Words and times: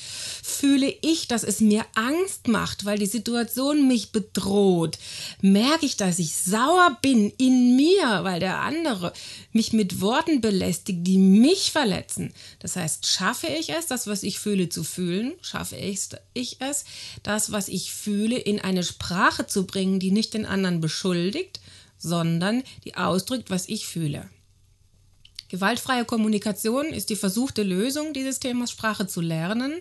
Fühle 0.43 0.89
ich, 1.03 1.29
dass 1.29 1.45
es 1.45 1.61
mir 1.61 1.85
Angst 1.95 2.49
macht, 2.49 2.87
weil 2.87 2.97
die 2.97 3.05
Situation 3.05 3.87
mich 3.87 4.11
bedroht? 4.11 4.99
Merke 5.43 5.85
ich, 5.85 5.99
dass 5.99 6.19
ich 6.19 6.35
sauer 6.35 6.97
bin 7.03 7.31
in 7.37 7.77
mir, 7.77 8.25
weil 8.25 8.41
der 8.41 8.61
andere 8.61 9.13
mich 9.53 9.75
mit 9.75 10.01
Worten 10.01 10.41
belästigt, 10.41 11.01
die 11.03 11.19
mich 11.19 11.73
verletzen? 11.73 12.33
Das 12.59 12.77
heißt, 12.77 13.07
schaffe 13.07 13.49
ich 13.49 13.69
es, 13.69 13.87
das, 13.87 14.07
was 14.07 14.23
ich 14.23 14.39
fühle, 14.39 14.71
zu 14.71 14.83
fühlen? 14.83 15.35
Schaffe 15.43 15.77
ich 15.77 16.57
es, 16.61 16.85
das, 17.23 17.53
was 17.53 17.66
ich 17.69 17.93
fühle, 17.93 18.39
in 18.39 18.61
eine 18.61 18.83
Sprache 18.83 19.47
zu 19.47 19.67
bringen, 19.67 20.01
die 20.01 20.11
nicht 20.11 20.35
den 20.35 20.47
anderen 20.47 20.81
beschuldigt, 20.81 21.61
sondern 21.99 22.63
die 22.85 22.97
ausdrückt, 22.97 23.51
was 23.51 23.69
ich 23.69 23.87
fühle. 23.87 24.29
Gewaltfreie 25.49 26.05
Kommunikation 26.05 26.87
ist 26.87 27.11
die 27.11 27.17
versuchte 27.17 27.63
Lösung 27.63 28.13
dieses 28.13 28.41
Themas 28.41 28.71
Sprache 28.71 29.07
zu 29.07 29.21
lernen. 29.21 29.75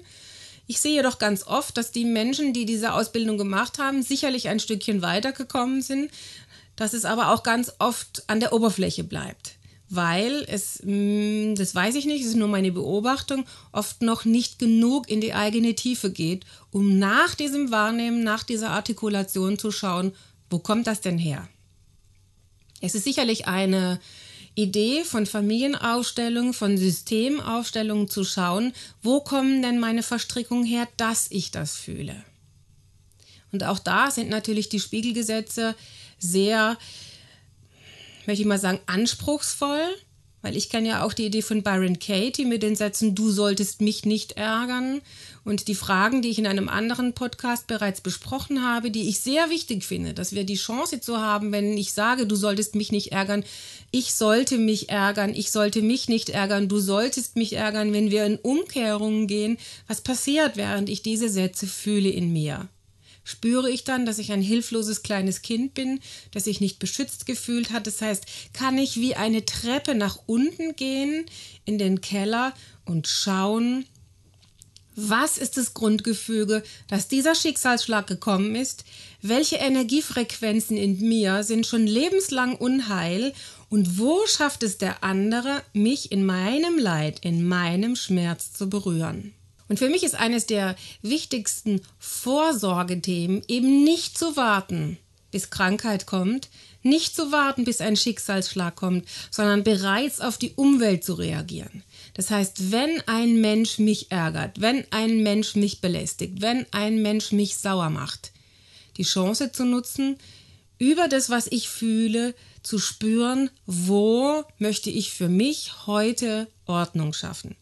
Ich 0.68 0.80
sehe 0.80 1.04
doch 1.04 1.20
ganz 1.20 1.46
oft, 1.46 1.78
dass 1.78 1.92
die 1.92 2.06
Menschen, 2.06 2.54
die 2.54 2.66
diese 2.66 2.94
Ausbildung 2.94 3.38
gemacht 3.38 3.80
haben, 3.80 4.04
sicherlich 4.04 4.48
ein 4.48 4.60
Stückchen 4.60 5.02
weitergekommen 5.02 5.82
sind, 5.82 6.12
dass 6.76 6.94
es 6.94 7.06
aber 7.06 7.32
auch 7.32 7.44
ganz 7.44 7.72
oft 7.80 8.24
an 8.28 8.40
der 8.40 8.54
Oberfläche 8.54 9.04
bleibt 9.04 9.56
weil 9.96 10.46
es, 10.48 10.82
mm, 10.84 11.56
das 11.56 11.74
weiß 11.74 11.96
ich 11.96 12.06
nicht, 12.06 12.24
das 12.24 12.32
ist 12.32 12.38
nur 12.38 12.48
meine 12.48 12.72
Beobachtung, 12.72 13.46
oft 13.72 14.02
noch 14.02 14.26
nicht 14.26 14.60
genug 14.60 15.10
in 15.10 15.22
die 15.22 15.34
eigene 15.34 15.76
Tiefe 15.76 16.12
geht, 16.12 16.46
um 16.72 17.00
nach 17.00 17.36
diesem 17.36 17.72
Wahrnehmen, 17.72 18.24
nach 18.24 18.44
dieser 18.44 18.72
Artikulation 18.72 19.58
zu 19.58 19.72
schauen, 19.72 20.14
wo 20.50 20.60
kommt 20.60 20.88
das 20.88 21.02
denn 21.02 21.18
her? 21.18 21.48
Es 22.82 22.96
ist 22.96 23.04
sicherlich 23.04 23.48
eine 23.48 24.00
Idee 24.56 25.04
von 25.04 25.26
Familienaufstellung, 25.26 26.54
von 26.54 26.78
Systemaufstellungen 26.78 28.10
zu 28.10 28.24
schauen, 28.24 28.74
wo 29.02 29.20
kommen 29.20 29.62
denn 29.62 29.80
meine 29.80 30.04
Verstrickungen 30.04 30.66
her, 30.66 30.88
dass 30.98 31.28
ich 31.30 31.52
das 31.52 31.76
fühle. 31.76 32.24
Und 33.52 33.64
auch 33.64 33.80
da 33.80 34.12
sind 34.12 34.30
natürlich 34.30 34.70
die 34.70 34.80
Spiegelgesetze 34.80 35.76
sehr 36.20 36.78
möchte 38.28 38.42
ich 38.42 38.48
mal 38.48 38.60
sagen, 38.60 38.80
anspruchsvoll, 38.86 39.96
weil 40.46 40.56
ich 40.56 40.70
kenne 40.70 40.90
ja 40.90 41.04
auch 41.04 41.14
die 41.14 41.26
Idee 41.26 41.42
von 41.42 41.64
Byron 41.64 41.98
Katie 41.98 42.46
mit 42.46 42.62
den 42.62 42.76
Sätzen, 42.76 43.16
du 43.16 43.32
solltest 43.32 43.82
mich 43.82 44.06
nicht 44.06 44.34
ärgern. 44.34 45.02
Und 45.44 45.68
die 45.68 45.74
Fragen, 45.74 46.22
die 46.22 46.30
ich 46.30 46.38
in 46.38 46.46
einem 46.46 46.70
anderen 46.70 47.14
Podcast 47.14 47.66
bereits 47.66 48.00
besprochen 48.00 48.64
habe, 48.64 48.92
die 48.92 49.10
ich 49.10 49.20
sehr 49.20 49.50
wichtig 49.50 49.84
finde, 49.84 50.14
dass 50.14 50.34
wir 50.34 50.44
die 50.44 50.56
Chance 50.56 51.02
zu 51.02 51.18
haben, 51.18 51.52
wenn 51.52 51.76
ich 51.78 51.94
sage, 51.94 52.28
du 52.28 52.36
solltest 52.36 52.76
mich 52.76 52.92
nicht 52.92 53.12
ärgern, 53.12 53.44
ich 53.90 54.14
sollte 54.14 54.60
mich 54.60 54.90
ärgern, 54.90 55.34
ich 55.34 55.52
sollte 55.52 55.82
mich 55.82 56.10
nicht 56.10 56.30
ärgern, 56.30 56.68
du 56.68 56.78
solltest 56.78 57.38
mich 57.38 57.54
ärgern, 57.54 57.92
wenn 57.92 58.12
wir 58.12 58.26
in 58.26 58.38
Umkehrungen 58.38 59.26
gehen, 59.26 59.58
was 59.88 60.02
passiert, 60.02 60.58
während 60.58 60.90
ich 60.90 61.02
diese 61.02 61.30
Sätze 61.30 61.66
fühle 61.66 62.10
in 62.10 62.32
mir 62.32 62.68
spüre 63.26 63.70
ich 63.70 63.84
dann, 63.84 64.06
dass 64.06 64.20
ich 64.20 64.32
ein 64.32 64.42
hilfloses 64.42 65.04
kleines 65.04 65.42
Kind 65.42 65.74
bin, 65.74 66.00
das 66.32 66.46
sich 66.46 66.62
nicht 66.62 66.80
beschützt 66.80 67.26
gefühlt 67.26 67.72
hat. 67.72 67.88
Das 67.88 68.02
heißt, 68.02 68.24
kann 68.54 68.78
ich 68.78 68.96
wie 68.96 69.16
eine 69.16 69.46
Treppe 69.46 69.96
nach 69.96 70.20
unten 70.28 70.78
gehen 70.78 71.26
in 71.66 71.78
den 71.78 72.00
Keller 72.00 72.54
und 72.86 73.08
schauen, 73.08 73.86
was 74.96 75.38
ist 75.38 75.58
das 75.58 75.74
Grundgefüge, 75.74 76.64
dass 76.88 77.10
dieser 77.10 77.36
Schicksalsschlag 77.36 78.08
gekommen 78.08 78.56
ist? 78.56 78.86
Welche 79.22 79.58
Energiefrequenzen 79.58 80.78
in 80.78 81.02
mir 81.02 81.44
sind 81.44 81.68
schon 81.68 81.86
lebenslang 81.86 82.56
Unheil? 82.56 83.34
Und 83.70 84.00
wo 84.00 84.26
schafft 84.26 84.64
es 84.64 84.78
der 84.78 85.04
andere, 85.04 85.64
mich 85.74 86.14
in 86.14 86.26
meinem 86.26 86.78
Leid, 86.78 87.20
in 87.24 87.46
meinem 87.46 87.98
Schmerz 87.98 88.54
zu 88.54 88.70
berühren? 88.70 89.34
Und 89.68 89.80
für 89.80 89.90
mich 89.90 90.04
ist 90.04 90.16
eines 90.16 90.46
der 90.46 90.76
wichtigsten 91.02 91.82
Vorsorgethemen 91.98 93.42
eben 93.48 93.84
nicht 93.84 94.18
zu 94.18 94.36
warten, 94.36 94.98
bis 95.32 95.50
Krankheit 95.50 96.06
kommt, 96.06 96.50
nicht 96.84 97.16
zu 97.16 97.32
warten, 97.32 97.66
bis 97.66 97.82
ein 97.82 97.98
Schicksalsschlag 97.98 98.76
kommt, 98.76 99.06
sondern 99.32 99.64
bereits 99.64 100.22
auf 100.22 100.38
die 100.38 100.54
Umwelt 100.56 101.04
zu 101.04 101.16
reagieren. 101.16 101.84
Das 102.14 102.30
heißt, 102.30 102.72
wenn 102.72 103.02
ein 103.08 103.42
Mensch 103.42 103.80
mich 103.80 104.12
ärgert, 104.12 104.62
wenn 104.62 104.86
ein 104.92 105.24
Mensch 105.24 105.56
mich 105.56 105.82
belästigt, 105.82 106.42
wenn 106.42 106.68
ein 106.72 107.02
Mensch 107.02 107.32
mich 107.32 107.58
sauer 107.58 107.90
macht, 107.90 108.32
die 108.98 109.04
Chance 109.04 109.52
zu 109.52 109.66
nutzen, 109.66 110.18
über 110.78 111.08
das, 111.08 111.30
was 111.30 111.48
ich 111.48 111.70
fühle, 111.70 112.36
zu 112.62 112.78
spüren, 112.78 113.50
wo 113.66 114.44
möchte 114.60 114.90
ich 114.90 115.12
für 115.12 115.30
mich 115.30 115.88
heute 115.88 116.48
Ordnung 116.66 117.14
schaffen 117.14 117.56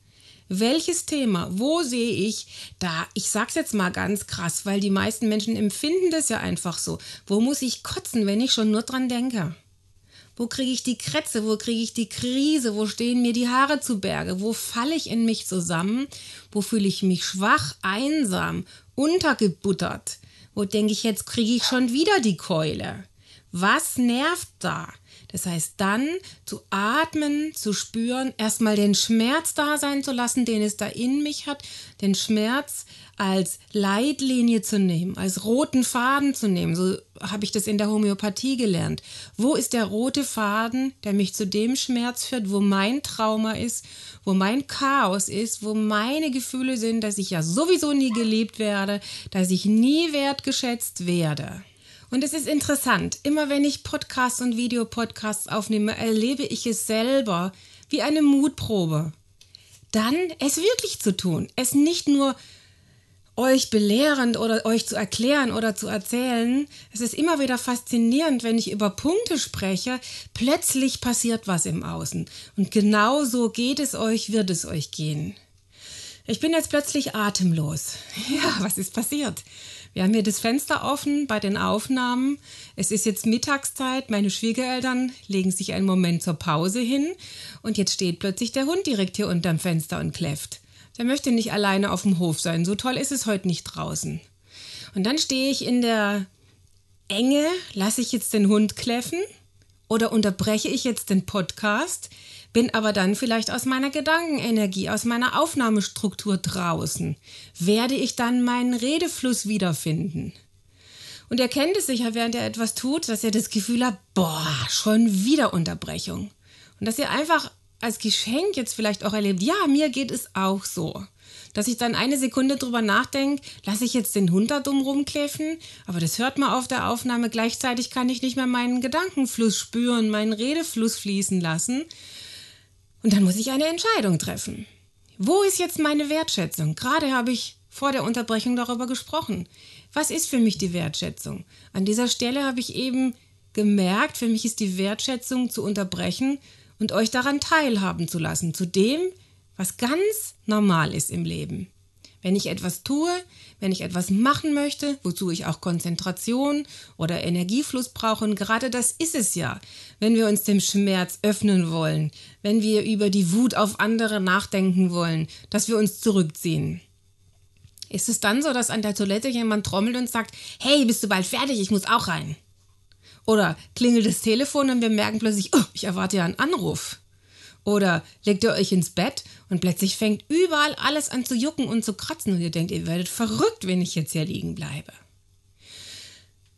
welches 0.49 1.05
Thema, 1.05 1.49
wo 1.51 1.83
sehe 1.83 2.11
ich 2.27 2.47
da, 2.79 3.07
ich 3.13 3.29
sag's 3.29 3.55
jetzt 3.55 3.73
mal 3.73 3.91
ganz 3.91 4.27
krass, 4.27 4.65
weil 4.65 4.79
die 4.79 4.89
meisten 4.89 5.29
Menschen 5.29 5.55
empfinden 5.55 6.11
das 6.11 6.29
ja 6.29 6.39
einfach 6.39 6.77
so. 6.77 6.97
Wo 7.27 7.39
muss 7.39 7.61
ich 7.61 7.83
kotzen, 7.83 8.25
wenn 8.25 8.41
ich 8.41 8.51
schon 8.53 8.71
nur 8.71 8.83
dran 8.83 9.09
denke? 9.09 9.55
Wo 10.35 10.47
kriege 10.47 10.71
ich 10.71 10.81
die 10.81 10.97
Krätze? 10.97 11.45
Wo 11.45 11.57
kriege 11.57 11.81
ich 11.81 11.93
die 11.93 12.09
Krise? 12.09 12.75
Wo 12.75 12.87
stehen 12.87 13.21
mir 13.21 13.33
die 13.33 13.49
Haare 13.49 13.79
zu 13.79 13.99
Berge? 13.99 14.41
Wo 14.41 14.53
falle 14.53 14.95
ich 14.95 15.09
in 15.09 15.25
mich 15.25 15.45
zusammen? 15.45 16.07
Wo 16.51 16.61
fühle 16.61 16.87
ich 16.87 17.03
mich 17.03 17.23
schwach, 17.23 17.75
einsam, 17.81 18.65
untergebuttert? 18.95 20.17
Wo 20.55 20.65
denke 20.65 20.91
ich, 20.91 21.03
jetzt 21.03 21.25
kriege 21.27 21.53
ich 21.53 21.63
schon 21.63 21.93
wieder 21.93 22.19
die 22.19 22.37
Keule? 22.37 23.03
Was 23.51 23.97
nervt 23.97 24.49
da? 24.57 24.91
Das 25.33 25.47
heißt, 25.47 25.73
dann 25.77 26.07
zu 26.45 26.61
atmen, 26.69 27.55
zu 27.55 27.73
spüren, 27.73 28.33
erstmal 28.37 28.75
den 28.75 28.93
Schmerz 28.93 29.55
da 29.55 29.79
sein 29.79 30.03
zu 30.03 30.11
lassen, 30.11 30.45
den 30.45 30.61
es 30.61 30.77
da 30.77 30.85
in 30.85 31.23
mich 31.23 31.47
hat, 31.47 31.63
den 32.01 32.13
Schmerz 32.13 32.85
als 33.17 33.57
Leitlinie 33.71 34.61
zu 34.61 34.77
nehmen, 34.77 35.17
als 35.17 35.43
roten 35.43 35.83
Faden 35.83 36.35
zu 36.35 36.47
nehmen. 36.47 36.75
So 36.75 36.97
habe 37.19 37.45
ich 37.45 37.51
das 37.51 37.65
in 37.65 37.79
der 37.79 37.89
Homöopathie 37.89 38.57
gelernt. 38.57 39.01
Wo 39.35 39.55
ist 39.55 39.73
der 39.73 39.85
rote 39.85 40.23
Faden, 40.23 40.93
der 41.03 41.13
mich 41.13 41.33
zu 41.33 41.47
dem 41.47 41.75
Schmerz 41.75 42.25
führt, 42.25 42.51
wo 42.51 42.59
mein 42.59 43.01
Trauma 43.01 43.53
ist, 43.53 43.85
wo 44.23 44.35
mein 44.35 44.67
Chaos 44.67 45.29
ist, 45.29 45.63
wo 45.63 45.73
meine 45.73 46.29
Gefühle 46.29 46.77
sind, 46.77 47.01
dass 47.01 47.17
ich 47.17 47.31
ja 47.31 47.41
sowieso 47.41 47.93
nie 47.93 48.11
geliebt 48.11 48.59
werde, 48.59 49.01
dass 49.31 49.49
ich 49.49 49.65
nie 49.65 50.13
wertgeschätzt 50.13 51.07
werde. 51.07 51.63
Und 52.13 52.23
es 52.23 52.33
ist 52.33 52.47
interessant, 52.47 53.17
immer 53.23 53.49
wenn 53.49 53.65
ich 53.65 53.81
Podcasts 53.81 54.39
und 54.39 54.55
Videopodcasts 54.55 55.47
aufnehme, 55.47 55.97
erlebe 55.97 56.43
ich 56.43 56.67
es 56.67 56.85
selber 56.85 57.51
wie 57.89 58.03
eine 58.03 58.21
Mutprobe. 58.21 59.11
Dann 59.91 60.13
es 60.37 60.57
wirklich 60.57 60.99
zu 60.99 61.17
tun, 61.17 61.47
es 61.55 61.73
nicht 61.73 62.07
nur 62.07 62.35
euch 63.35 63.71
belehrend 63.71 64.37
oder 64.37 64.63
euch 64.67 64.85
zu 64.85 64.95
erklären 64.95 65.51
oder 65.51 65.75
zu 65.75 65.87
erzählen. 65.87 66.67
Es 66.93 67.01
ist 67.01 67.15
immer 67.15 67.39
wieder 67.39 67.57
faszinierend, 67.57 68.43
wenn 68.43 68.59
ich 68.59 68.69
über 68.69 68.91
Punkte 68.91 69.39
spreche, 69.39 69.99
plötzlich 70.35 71.01
passiert 71.01 71.47
was 71.47 71.65
im 71.65 71.81
Außen. 71.81 72.29
Und 72.57 72.69
genau 72.69 73.23
so 73.23 73.49
geht 73.49 73.79
es 73.79 73.95
euch, 73.95 74.31
wird 74.31 74.51
es 74.51 74.67
euch 74.67 74.91
gehen. 74.91 75.35
Ich 76.27 76.39
bin 76.39 76.51
jetzt 76.51 76.69
plötzlich 76.69 77.15
atemlos. 77.15 77.95
Ja, 78.29 78.55
was 78.59 78.77
ist 78.77 78.93
passiert? 78.93 79.41
Wir 79.93 80.03
haben 80.03 80.13
hier 80.13 80.23
das 80.23 80.39
Fenster 80.39 80.83
offen 80.83 81.27
bei 81.27 81.39
den 81.39 81.55
Aufnahmen. 81.55 82.39
Es 82.75 82.89
ist 82.89 83.05
jetzt 83.05 83.25
Mittagszeit. 83.25 84.09
Meine 84.09 84.31
Schwiegereltern 84.31 85.11
legen 85.27 85.51
sich 85.51 85.73
einen 85.73 85.85
Moment 85.85 86.23
zur 86.23 86.33
Pause 86.33 86.79
hin. 86.79 87.11
Und 87.61 87.77
jetzt 87.77 87.93
steht 87.93 88.19
plötzlich 88.19 88.51
der 88.51 88.65
Hund 88.65 88.87
direkt 88.87 89.17
hier 89.17 89.27
unterm 89.27 89.59
Fenster 89.59 89.99
und 89.99 90.13
kläfft. 90.13 90.61
Der 90.97 91.05
möchte 91.05 91.31
nicht 91.31 91.53
alleine 91.53 91.91
auf 91.91 92.01
dem 92.01 92.19
Hof 92.19 92.39
sein. 92.39 92.65
So 92.65 92.75
toll 92.75 92.97
ist 92.97 93.11
es 93.11 93.25
heute 93.25 93.47
nicht 93.47 93.63
draußen. 93.63 94.19
Und 94.95 95.03
dann 95.03 95.17
stehe 95.17 95.51
ich 95.51 95.65
in 95.65 95.81
der 95.81 96.25
Enge. 97.07 97.45
Lasse 97.73 98.01
ich 98.01 98.11
jetzt 98.11 98.33
den 98.33 98.47
Hund 98.47 98.75
kläffen? 98.75 99.19
Oder 99.93 100.11
unterbreche 100.11 100.69
ich 100.69 100.85
jetzt 100.85 101.11
den 101.11 101.23
Podcast? 101.27 102.09
bin 102.51 102.73
aber 102.73 102.93
dann 102.93 103.15
vielleicht 103.15 103.51
aus 103.51 103.65
meiner 103.65 103.91
Gedankenenergie, 103.91 104.89
aus 104.89 105.05
meiner 105.05 105.39
Aufnahmestruktur 105.39 106.37
draußen. 106.37 107.15
Werde 107.59 107.93
ich 107.93 108.15
dann 108.15 108.43
meinen 108.43 108.73
Redefluss 108.73 109.47
wiederfinden? 109.47 110.33
Und 111.29 111.39
er 111.39 111.47
kennt 111.47 111.77
es 111.77 111.85
sicher, 111.85 112.15
während 112.15 112.33
er 112.33 112.45
etwas 112.47 112.73
tut, 112.73 113.07
dass 113.07 113.23
er 113.23 113.29
das 113.29 113.51
Gefühl 113.51 113.85
hat, 113.85 113.99
boah, 114.15 114.67
schon 114.67 115.25
wieder 115.25 115.53
Unterbrechung. 115.53 116.31
Und 116.79 116.87
dass 116.87 116.97
er 116.97 117.11
einfach 117.11 117.51
als 117.79 117.99
Geschenk 117.99 118.55
jetzt 118.55 118.73
vielleicht 118.73 119.03
auch 119.05 119.13
erlebt, 119.13 119.43
ja, 119.43 119.67
mir 119.67 119.89
geht 119.89 120.09
es 120.09 120.27
auch 120.33 120.65
so. 120.65 121.05
Dass 121.53 121.67
ich 121.67 121.77
dann 121.77 121.95
eine 121.95 122.17
Sekunde 122.17 122.57
drüber 122.57 122.81
nachdenke, 122.81 123.41
lasse 123.65 123.85
ich 123.85 123.93
jetzt 123.93 124.15
den 124.15 124.31
Hund 124.31 124.51
da 124.51 124.59
dumm 124.59 124.81
rumkläffen? 124.81 125.57
Aber 125.85 125.99
das 125.99 126.17
hört 126.17 126.37
man 126.37 126.51
auf 126.51 126.67
der 126.67 126.89
Aufnahme. 126.89 127.29
Gleichzeitig 127.29 127.91
kann 127.91 128.09
ich 128.09 128.21
nicht 128.21 128.35
mehr 128.35 128.47
meinen 128.47 128.81
Gedankenfluss 128.81 129.57
spüren, 129.57 130.09
meinen 130.09 130.33
Redefluss 130.33 130.97
fließen 130.97 131.39
lassen. 131.39 131.85
Und 133.03 133.13
dann 133.13 133.23
muss 133.23 133.35
ich 133.35 133.51
eine 133.51 133.67
Entscheidung 133.67 134.17
treffen. 134.17 134.65
Wo 135.17 135.43
ist 135.43 135.59
jetzt 135.59 135.77
meine 135.77 136.09
Wertschätzung? 136.09 136.75
Gerade 136.75 137.11
habe 137.11 137.31
ich 137.31 137.57
vor 137.69 137.91
der 137.91 138.03
Unterbrechung 138.03 138.55
darüber 138.55 138.87
gesprochen. 138.87 139.47
Was 139.93 140.09
ist 140.09 140.27
für 140.27 140.39
mich 140.39 140.57
die 140.57 140.73
Wertschätzung? 140.73 141.45
An 141.71 141.85
dieser 141.85 142.07
Stelle 142.07 142.43
habe 142.43 142.59
ich 142.59 142.75
eben 142.75 143.13
gemerkt, 143.53 144.17
für 144.17 144.27
mich 144.27 144.45
ist 144.45 144.59
die 144.59 144.77
Wertschätzung 144.77 145.49
zu 145.49 145.63
unterbrechen 145.63 146.39
und 146.79 146.91
euch 146.91 147.11
daran 147.11 147.39
teilhaben 147.39 148.07
zu 148.07 148.19
lassen, 148.19 148.53
zu 148.53 148.65
dem, 148.65 148.99
was 149.57 149.77
ganz 149.77 150.35
normal 150.45 150.93
ist 150.93 151.11
im 151.11 151.25
Leben. 151.25 151.67
Wenn 152.23 152.37
ich 152.37 152.47
etwas 152.47 152.83
tue, 152.83 153.11
wenn 153.59 153.73
ich 153.73 153.81
etwas 153.81 154.09
machen 154.09 154.53
möchte, 154.53 154.97
wozu 155.03 155.29
ich 155.29 155.45
auch 155.45 155.59
Konzentration 155.59 156.65
oder 156.95 157.21
Energiefluss 157.23 157.89
brauche, 157.89 158.23
und 158.23 158.35
gerade 158.35 158.69
das 158.69 158.93
ist 158.93 159.13
es 159.13 159.35
ja, 159.35 159.59
wenn 159.99 160.15
wir 160.15 160.27
uns 160.27 160.43
dem 160.43 160.61
Schmerz 160.61 161.19
öffnen 161.21 161.69
wollen, 161.69 162.11
wenn 162.41 162.61
wir 162.61 162.83
über 162.83 163.09
die 163.09 163.33
Wut 163.33 163.55
auf 163.55 163.81
andere 163.81 164.21
nachdenken 164.21 164.91
wollen, 164.91 165.27
dass 165.49 165.67
wir 165.67 165.77
uns 165.77 165.99
zurückziehen. 165.99 166.79
Ist 167.89 168.07
es 168.07 168.21
dann 168.21 168.41
so, 168.41 168.53
dass 168.53 168.69
an 168.69 168.81
der 168.81 168.95
Toilette 168.95 169.27
jemand 169.27 169.65
trommelt 169.65 169.97
und 169.97 170.09
sagt, 170.09 170.33
hey, 170.59 170.85
bist 170.85 171.03
du 171.03 171.07
bald 171.09 171.25
fertig, 171.25 171.59
ich 171.59 171.71
muss 171.71 171.85
auch 171.85 172.07
rein? 172.07 172.37
Oder 173.25 173.57
klingelt 173.75 174.05
das 174.05 174.21
Telefon 174.21 174.69
und 174.69 174.81
wir 174.81 174.89
merken 174.89 175.19
plötzlich, 175.19 175.51
oh, 175.53 175.63
ich 175.73 175.83
erwarte 175.83 176.17
ja 176.17 176.25
einen 176.25 176.39
Anruf. 176.39 176.99
Oder 177.65 178.03
legt 178.25 178.43
ihr 178.43 178.51
euch 178.51 178.71
ins 178.71 178.89
Bett 178.89 179.23
und 179.49 179.61
plötzlich 179.61 179.95
fängt 179.95 180.25
überall 180.29 180.75
alles 180.75 181.09
an 181.09 181.25
zu 181.25 181.35
jucken 181.35 181.67
und 181.67 181.85
zu 181.85 181.93
kratzen 181.93 182.33
und 182.33 182.41
ihr 182.41 182.51
denkt, 182.51 182.71
ihr 182.71 182.87
werdet 182.87 183.07
verrückt, 183.07 183.67
wenn 183.67 183.81
ich 183.81 183.95
jetzt 183.95 184.11
hier 184.11 184.25
liegen 184.25 184.55
bleibe. 184.55 184.91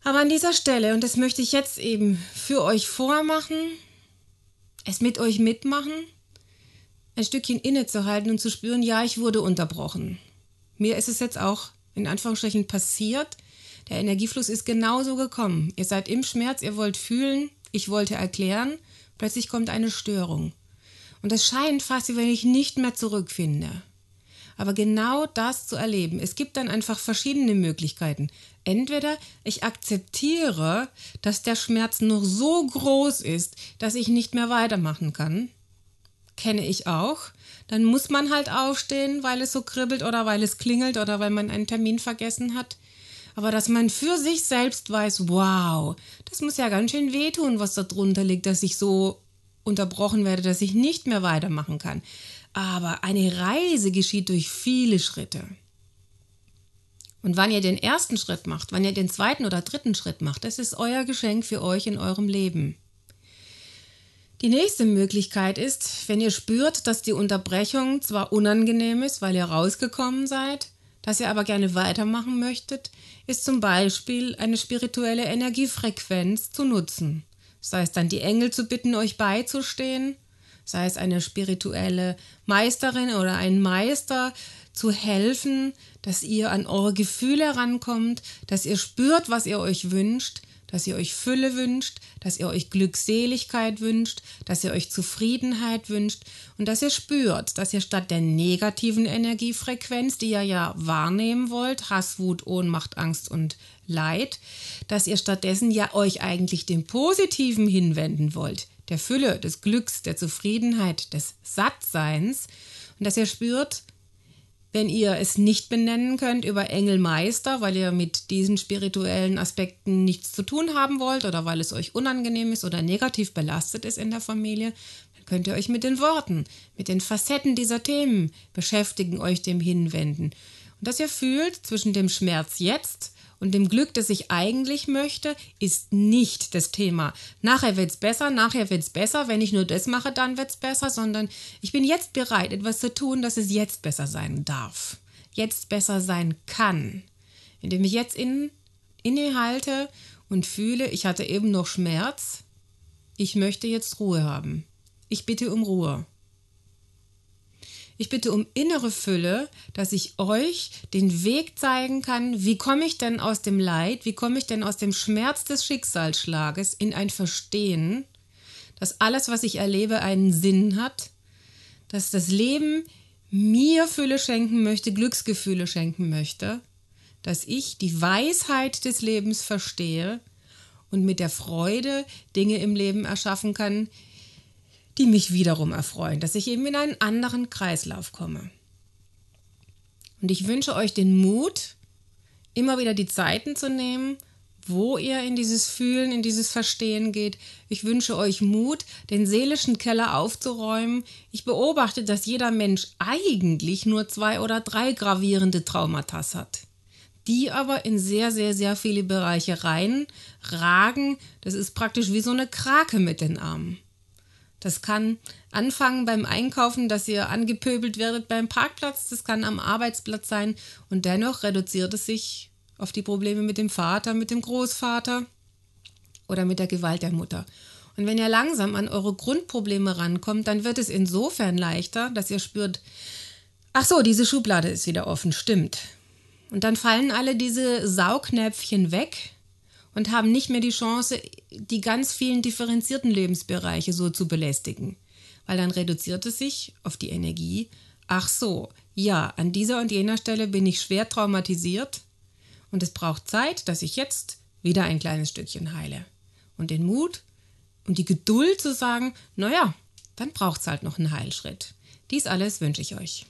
Aber 0.03 0.19
an 0.19 0.29
dieser 0.29 0.53
Stelle, 0.53 0.93
und 0.93 1.01
das 1.01 1.17
möchte 1.17 1.41
ich 1.41 1.51
jetzt 1.51 1.77
eben 1.77 2.17
für 2.33 2.63
euch 2.63 2.87
vormachen, 2.87 3.57
es 4.83 5.01
mit 5.01 5.19
euch 5.19 5.39
mitmachen, 5.39 5.93
ein 7.15 7.23
Stückchen 7.23 7.59
innezuhalten 7.59 8.29
und 8.29 8.39
zu 8.39 8.51
spüren, 8.51 8.83
ja, 8.83 9.03
ich 9.03 9.17
wurde 9.19 9.41
unterbrochen. 9.41 10.19
Mir 10.77 10.97
ist 10.97 11.07
es 11.07 11.19
jetzt 11.19 11.39
auch 11.39 11.69
in 11.95 12.07
Anführungsstrichen 12.07 12.67
passiert, 12.67 13.37
der 13.89 13.97
Energiefluss 13.97 14.49
ist 14.49 14.65
genauso 14.65 15.15
gekommen. 15.15 15.71
Ihr 15.75 15.85
seid 15.85 16.07
im 16.07 16.23
Schmerz, 16.23 16.61
ihr 16.61 16.75
wollt 16.75 16.97
fühlen, 16.97 17.49
ich 17.71 17.89
wollte 17.89 18.15
erklären, 18.15 18.77
plötzlich 19.17 19.47
kommt 19.47 19.69
eine 19.69 19.91
Störung. 19.91 20.53
Und 21.25 21.31
es 21.31 21.43
scheint 21.43 21.81
fast, 21.81 22.09
wie 22.09 22.17
wenn 22.17 22.29
ich 22.29 22.43
nicht 22.43 22.77
mehr 22.77 22.93
zurückfinde. 22.93 23.81
Aber 24.57 24.75
genau 24.75 25.25
das 25.25 25.65
zu 25.65 25.75
erleben, 25.75 26.19
es 26.19 26.35
gibt 26.35 26.55
dann 26.55 26.69
einfach 26.69 26.99
verschiedene 26.99 27.55
Möglichkeiten. 27.55 28.27
Entweder 28.63 29.17
ich 29.43 29.63
akzeptiere, 29.63 30.87
dass 31.23 31.41
der 31.41 31.55
Schmerz 31.55 31.99
noch 31.99 32.23
so 32.23 32.67
groß 32.67 33.21
ist, 33.21 33.55
dass 33.79 33.95
ich 33.95 34.07
nicht 34.07 34.35
mehr 34.35 34.51
weitermachen 34.51 35.13
kann. 35.13 35.49
Kenne 36.37 36.63
ich 36.63 36.85
auch. 36.85 37.21
Dann 37.69 37.85
muss 37.85 38.09
man 38.09 38.31
halt 38.31 38.51
aufstehen, 38.51 39.23
weil 39.23 39.41
es 39.41 39.51
so 39.51 39.63
kribbelt 39.63 40.03
oder 40.03 40.27
weil 40.27 40.43
es 40.43 40.59
klingelt 40.59 40.97
oder 40.97 41.19
weil 41.19 41.31
man 41.31 41.49
einen 41.49 41.65
Termin 41.65 41.97
vergessen 41.97 42.53
hat 42.53 42.77
aber 43.37 43.51
dass 43.51 43.67
man 43.67 43.89
für 43.89 44.17
sich 44.17 44.45
selbst 44.45 44.89
weiß, 44.89 45.27
wow, 45.27 45.97
das 46.23 46.39
muss 46.39 46.55
ja 46.55 46.69
ganz 46.69 46.91
schön 46.91 47.11
wehtun, 47.11 47.59
was 47.59 47.73
da 47.73 47.83
drunter 47.83 48.23
liegt, 48.23 48.45
dass 48.45 48.63
ich 48.63 48.77
so 48.77 49.19
unterbrochen 49.65 50.23
werde, 50.23 50.43
dass 50.43 50.61
ich 50.61 50.73
nicht 50.73 51.07
mehr 51.07 51.21
weitermachen 51.21 51.77
kann. 51.77 52.01
Aber 52.53 53.03
eine 53.03 53.37
Reise 53.37 53.91
geschieht 53.91 54.29
durch 54.29 54.49
viele 54.49 54.99
Schritte. 54.99 55.43
Und 57.21 57.35
wann 57.35 57.51
ihr 57.51 57.59
den 57.59 57.77
ersten 57.77 58.17
Schritt 58.17 58.47
macht, 58.47 58.71
wann 58.71 58.85
ihr 58.85 58.93
den 58.93 59.09
zweiten 59.09 59.45
oder 59.45 59.61
dritten 59.61 59.95
Schritt 59.95 60.21
macht, 60.21 60.45
das 60.45 60.59
ist 60.59 60.77
euer 60.77 61.03
Geschenk 61.03 61.43
für 61.43 61.61
euch 61.61 61.87
in 61.87 61.97
eurem 61.97 62.29
Leben. 62.29 62.77
Die 64.41 64.49
nächste 64.49 64.85
Möglichkeit 64.85 65.57
ist, 65.57 66.07
wenn 66.07 66.21
ihr 66.21 66.29
spürt, 66.29 66.87
dass 66.87 67.01
die 67.01 67.13
Unterbrechung 67.13 68.01
zwar 68.01 68.31
unangenehm 68.31 69.01
ist, 69.01 69.21
weil 69.21 69.35
ihr 69.35 69.45
rausgekommen 69.45 70.27
seid, 70.27 70.67
dass 71.01 71.19
ihr 71.19 71.29
aber 71.29 71.43
gerne 71.43 71.73
weitermachen 71.73 72.39
möchtet, 72.39 72.91
ist 73.25 73.43
zum 73.43 73.59
Beispiel 73.59 74.35
eine 74.35 74.57
spirituelle 74.57 75.23
Energiefrequenz 75.23 76.51
zu 76.51 76.63
nutzen. 76.63 77.23
Sei 77.67 77.81
es 77.81 77.91
dann 77.91 78.09
die 78.09 78.21
Engel 78.21 78.51
zu 78.51 78.65
bitten, 78.65 78.93
euch 78.93 79.17
beizustehen, 79.17 80.15
sei 80.65 80.85
es 80.85 80.97
eine 80.97 81.19
spirituelle 81.19 82.15
Meisterin 82.45 83.15
oder 83.15 83.37
ein 83.37 83.59
Meister 83.59 84.33
zu 84.71 84.91
helfen, 84.91 85.73
dass 86.03 86.21
ihr 86.21 86.51
an 86.51 86.67
eure 86.67 86.93
Gefühle 86.93 87.43
herankommt, 87.45 88.21
dass 88.45 88.67
ihr 88.67 88.77
spürt, 88.77 89.31
was 89.31 89.47
ihr 89.47 89.57
euch 89.57 89.89
wünscht, 89.89 90.43
dass 90.67 90.87
ihr 90.87 90.95
euch 90.95 91.13
Fülle 91.13 91.55
wünscht, 91.55 91.99
dass 92.19 92.39
ihr 92.39 92.47
euch 92.47 92.69
Glückseligkeit 92.69 93.81
wünscht, 93.81 94.21
dass 94.45 94.63
ihr 94.63 94.71
euch 94.71 94.91
Zufriedenheit 94.91 95.89
wünscht 95.89 96.23
und 96.57 96.67
dass 96.67 96.81
ihr 96.81 96.89
spürt, 96.89 97.57
dass 97.57 97.73
ihr 97.73 97.81
statt 97.81 98.11
der 98.11 98.21
negativen 98.21 99.05
Energiefrequenz, 99.05 100.17
die 100.17 100.31
ihr 100.31 100.41
ja 100.41 100.73
wahrnehmen 100.77 101.49
wollt, 101.49 101.89
Hass, 101.89 102.19
Wut, 102.19 102.45
Ohnmacht, 102.47 102.97
Angst 102.97 103.29
und 103.29 103.57
Leid, 103.87 104.39
dass 104.87 105.07
ihr 105.07 105.17
stattdessen 105.17 105.71
ja 105.71 105.93
euch 105.93 106.21
eigentlich 106.21 106.65
dem 106.65 106.85
Positiven 106.85 107.67
hinwenden 107.67 108.33
wollt, 108.33 108.67
der 108.89 108.97
Fülle, 108.97 109.39
des 109.39 109.61
Glücks, 109.61 110.01
der 110.01 110.17
Zufriedenheit, 110.17 111.13
des 111.13 111.35
Sattseins 111.43 112.47
und 112.99 113.05
dass 113.05 113.17
ihr 113.17 113.25
spürt, 113.25 113.83
wenn 114.75 114.89
ihr 114.89 115.15
es 115.15 115.37
nicht 115.37 115.69
benennen 115.69 116.17
könnt 116.17 116.43
über 116.43 116.69
Engelmeister, 116.69 117.61
weil 117.61 117.77
ihr 117.77 117.93
mit 117.93 118.29
diesen 118.29 118.57
spirituellen 118.57 119.37
Aspekten 119.37 120.03
nichts 120.03 120.33
zu 120.33 120.43
tun 120.43 120.73
haben 120.73 120.99
wollt 120.99 121.23
oder 121.23 121.45
weil 121.45 121.61
es 121.61 121.71
euch 121.71 121.95
unangenehm 121.95 122.51
ist 122.51 122.65
oder 122.65 122.81
negativ 122.81 123.33
belastet 123.33 123.85
ist 123.85 123.97
in 123.97 124.11
der 124.11 124.19
Familie, 124.19 124.73
dann 125.15 125.25
könnt 125.25 125.47
ihr 125.47 125.53
euch 125.53 125.69
mit 125.69 125.85
den 125.85 125.99
Worten, 125.99 126.43
mit 126.77 126.89
den 126.89 126.99
Facetten 126.99 127.55
dieser 127.55 127.83
Themen 127.83 128.33
beschäftigen, 128.51 129.21
euch 129.21 129.41
dem 129.41 129.61
hinwenden. 129.61 130.25
Und 130.25 130.87
dass 130.89 130.99
ihr 130.99 131.07
fühlt 131.07 131.55
zwischen 131.55 131.93
dem 131.93 132.09
Schmerz 132.09 132.59
jetzt 132.59 133.14
und 133.39 133.51
dem 133.51 133.69
Glück, 133.69 133.93
das 133.93 134.09
ich 134.09 134.31
eigentlich 134.31 134.87
möchte, 134.87 135.35
ist 135.59 135.93
nicht 135.93 136.55
das 136.55 136.71
Thema. 136.71 137.13
Nachher 137.41 137.77
wird 137.77 137.91
es 137.91 137.97
besser, 137.97 138.29
nachher 138.29 138.69
wird 138.69 138.81
es 138.81 138.89
besser. 138.89 139.27
Wenn 139.27 139.41
ich 139.41 139.53
nur 139.53 139.65
das 139.65 139.87
mache, 139.87 140.11
dann 140.11 140.37
wird 140.37 140.49
es 140.49 140.57
besser, 140.57 140.89
sondern 140.89 141.29
ich 141.61 141.71
bin 141.71 141.83
jetzt 141.83 142.13
bereit, 142.13 142.53
etwas 142.53 142.79
zu 142.79 142.93
tun, 142.93 143.21
dass 143.21 143.37
es 143.37 143.51
jetzt 143.51 143.81
besser 143.81 144.07
sein 144.07 144.45
darf. 144.45 144.97
Jetzt 145.33 145.69
besser 145.69 146.01
sein 146.01 146.35
kann. 146.45 147.03
Indem 147.61 147.83
ich 147.83 147.91
jetzt 147.91 148.15
in, 148.15 148.51
innehalte 149.03 149.89
und 150.29 150.45
fühle, 150.45 150.87
ich 150.87 151.05
hatte 151.05 151.23
eben 151.23 151.51
noch 151.51 151.67
Schmerz. 151.67 152.43
Ich 153.17 153.35
möchte 153.35 153.67
jetzt 153.67 153.99
Ruhe 153.99 154.23
haben. 154.23 154.65
Ich 155.09 155.25
bitte 155.25 155.53
um 155.53 155.63
Ruhe. 155.63 156.05
Ich 157.97 158.09
bitte 158.09 158.33
um 158.33 158.45
innere 158.53 158.91
Fülle, 158.91 159.49
dass 159.73 159.93
ich 159.93 160.15
euch 160.17 160.71
den 160.93 161.23
Weg 161.23 161.57
zeigen 161.57 162.01
kann, 162.01 162.43
wie 162.43 162.57
komme 162.57 162.85
ich 162.85 162.97
denn 162.97 163.19
aus 163.19 163.41
dem 163.41 163.59
Leid, 163.59 164.05
wie 164.05 164.13
komme 164.13 164.37
ich 164.37 164.45
denn 164.45 164.63
aus 164.63 164.77
dem 164.77 164.91
Schmerz 164.91 165.45
des 165.45 165.65
Schicksalsschlages 165.65 166.73
in 166.73 166.93
ein 166.93 167.09
Verstehen, 167.09 168.05
dass 168.79 168.99
alles, 168.99 169.29
was 169.29 169.43
ich 169.43 169.55
erlebe, 169.55 170.01
einen 170.01 170.33
Sinn 170.33 170.81
hat, 170.81 171.11
dass 171.87 172.11
das 172.11 172.27
Leben 172.27 172.83
mir 173.29 173.87
Fülle 173.87 174.19
schenken 174.19 174.63
möchte, 174.63 174.91
Glücksgefühle 174.91 175.65
schenken 175.65 176.09
möchte, 176.09 176.59
dass 177.21 177.45
ich 177.45 177.77
die 177.77 178.01
Weisheit 178.01 178.83
des 178.83 179.01
Lebens 179.01 179.41
verstehe 179.41 180.19
und 180.91 181.05
mit 181.05 181.19
der 181.19 181.29
Freude 181.29 182.05
Dinge 182.35 182.57
im 182.57 182.75
Leben 182.75 183.05
erschaffen 183.05 183.53
kann, 183.53 183.89
die 184.97 185.05
mich 185.05 185.33
wiederum 185.33 185.71
erfreuen, 185.71 186.19
dass 186.19 186.35
ich 186.35 186.47
eben 186.47 186.65
in 186.65 186.75
einen 186.75 186.99
anderen 187.01 187.49
Kreislauf 187.49 188.11
komme. 188.11 188.49
Und 190.21 190.31
ich 190.31 190.47
wünsche 190.47 190.75
euch 190.75 190.93
den 190.93 191.17
Mut, 191.17 191.75
immer 192.53 192.77
wieder 192.77 192.93
die 192.93 193.05
Zeiten 193.05 193.55
zu 193.55 193.69
nehmen, 193.69 194.17
wo 194.67 194.97
ihr 194.97 195.21
in 195.21 195.35
dieses 195.35 195.69
Fühlen, 195.69 196.11
in 196.11 196.23
dieses 196.23 196.49
Verstehen 196.49 197.11
geht. 197.11 197.37
Ich 197.69 197.83
wünsche 197.83 198.17
euch 198.17 198.41
Mut, 198.41 198.85
den 199.09 199.27
seelischen 199.27 199.77
Keller 199.77 200.17
aufzuräumen. 200.17 201.03
Ich 201.31 201.45
beobachte, 201.45 202.03
dass 202.03 202.25
jeder 202.25 202.51
Mensch 202.51 202.87
eigentlich 202.97 203.85
nur 203.85 204.07
zwei 204.07 204.39
oder 204.39 204.61
drei 204.61 204.93
gravierende 204.93 205.65
Traumata 205.65 206.25
hat, 206.33 206.61
die 207.27 207.51
aber 207.51 207.85
in 207.85 207.99
sehr, 207.99 208.31
sehr, 208.31 208.53
sehr 208.53 208.75
viele 208.75 209.03
Bereiche 209.03 209.63
rein 209.63 210.07
ragen. 210.41 211.17
Das 211.41 211.53
ist 211.53 211.75
praktisch 211.75 212.11
wie 212.11 212.21
so 212.21 212.31
eine 212.31 212.47
Krake 212.47 212.99
mit 212.99 213.21
den 213.21 213.37
Armen. 213.37 213.77
Das 214.65 214.81
kann 214.81 215.19
anfangen 215.51 216.05
beim 216.05 216.25
Einkaufen, 216.25 216.89
dass 216.89 217.07
ihr 217.07 217.29
angepöbelt 217.29 217.99
werdet 217.99 218.27
beim 218.27 218.47
Parkplatz. 218.47 219.09
Das 219.09 219.23
kann 219.23 219.43
am 219.43 219.59
Arbeitsplatz 219.59 220.27
sein. 220.27 220.55
Und 220.89 221.05
dennoch 221.05 221.43
reduziert 221.43 221.93
es 221.93 222.07
sich 222.07 222.49
auf 222.79 222.91
die 222.91 223.03
Probleme 223.03 223.43
mit 223.43 223.59
dem 223.59 223.69
Vater, 223.69 224.15
mit 224.15 224.31
dem 224.31 224.41
Großvater 224.41 225.27
oder 226.27 226.45
mit 226.45 226.57
der 226.57 226.65
Gewalt 226.65 227.03
der 227.03 227.11
Mutter. 227.11 227.45
Und 227.95 228.07
wenn 228.07 228.17
ihr 228.17 228.27
langsam 228.27 228.75
an 228.75 228.87
eure 228.87 229.13
Grundprobleme 229.13 229.99
rankommt, 229.99 230.47
dann 230.47 230.63
wird 230.63 230.79
es 230.79 230.89
insofern 230.89 231.59
leichter, 231.59 232.09
dass 232.09 232.31
ihr 232.31 232.39
spürt, 232.39 232.81
ach 233.71 233.85
so, 233.85 234.01
diese 234.01 234.25
Schublade 234.25 234.69
ist 234.69 234.87
wieder 234.87 235.05
offen, 235.05 235.31
stimmt. 235.31 235.77
Und 236.49 236.63
dann 236.63 236.75
fallen 236.75 237.11
alle 237.11 237.35
diese 237.35 237.87
Saugnäpfchen 237.87 238.91
weg 238.91 239.34
und 239.95 240.11
haben 240.11 240.31
nicht 240.31 240.49
mehr 240.49 240.61
die 240.61 240.69
Chance, 240.69 241.19
die 241.49 241.81
ganz 241.81 242.13
vielen 242.13 242.41
differenzierten 242.41 243.09
Lebensbereiche 243.09 243.93
so 243.93 244.09
zu 244.11 244.27
belästigen. 244.27 244.97
Weil 245.47 245.57
dann 245.57 245.71
reduziert 245.71 246.25
es 246.25 246.37
sich 246.37 246.73
auf 246.83 246.97
die 246.97 247.09
Energie. 247.09 247.69
Ach 248.07 248.27
so, 248.27 248.69
ja, 248.93 249.33
an 249.37 249.51
dieser 249.51 249.81
und 249.81 249.91
jener 249.91 250.17
Stelle 250.17 250.47
bin 250.47 250.65
ich 250.65 250.81
schwer 250.81 251.09
traumatisiert 251.09 252.01
und 252.71 252.83
es 252.83 252.91
braucht 252.91 253.29
Zeit, 253.29 253.67
dass 253.67 253.81
ich 253.81 253.95
jetzt 253.95 254.37
wieder 254.61 254.83
ein 254.83 254.99
kleines 254.99 255.29
Stückchen 255.29 255.77
heile. 255.77 256.05
Und 256.57 256.71
den 256.71 256.83
Mut 256.83 257.23
und 257.87 257.97
die 257.97 258.05
Geduld 258.05 258.59
zu 258.59 258.73
sagen, 258.73 259.13
naja, 259.35 259.73
dann 260.15 260.31
braucht 260.31 260.61
es 260.61 260.67
halt 260.67 260.83
noch 260.83 260.97
einen 260.97 261.11
Heilschritt. 261.11 261.73
Dies 262.11 262.27
alles 262.27 262.61
wünsche 262.61 262.81
ich 262.81 262.95
euch. 262.95 263.25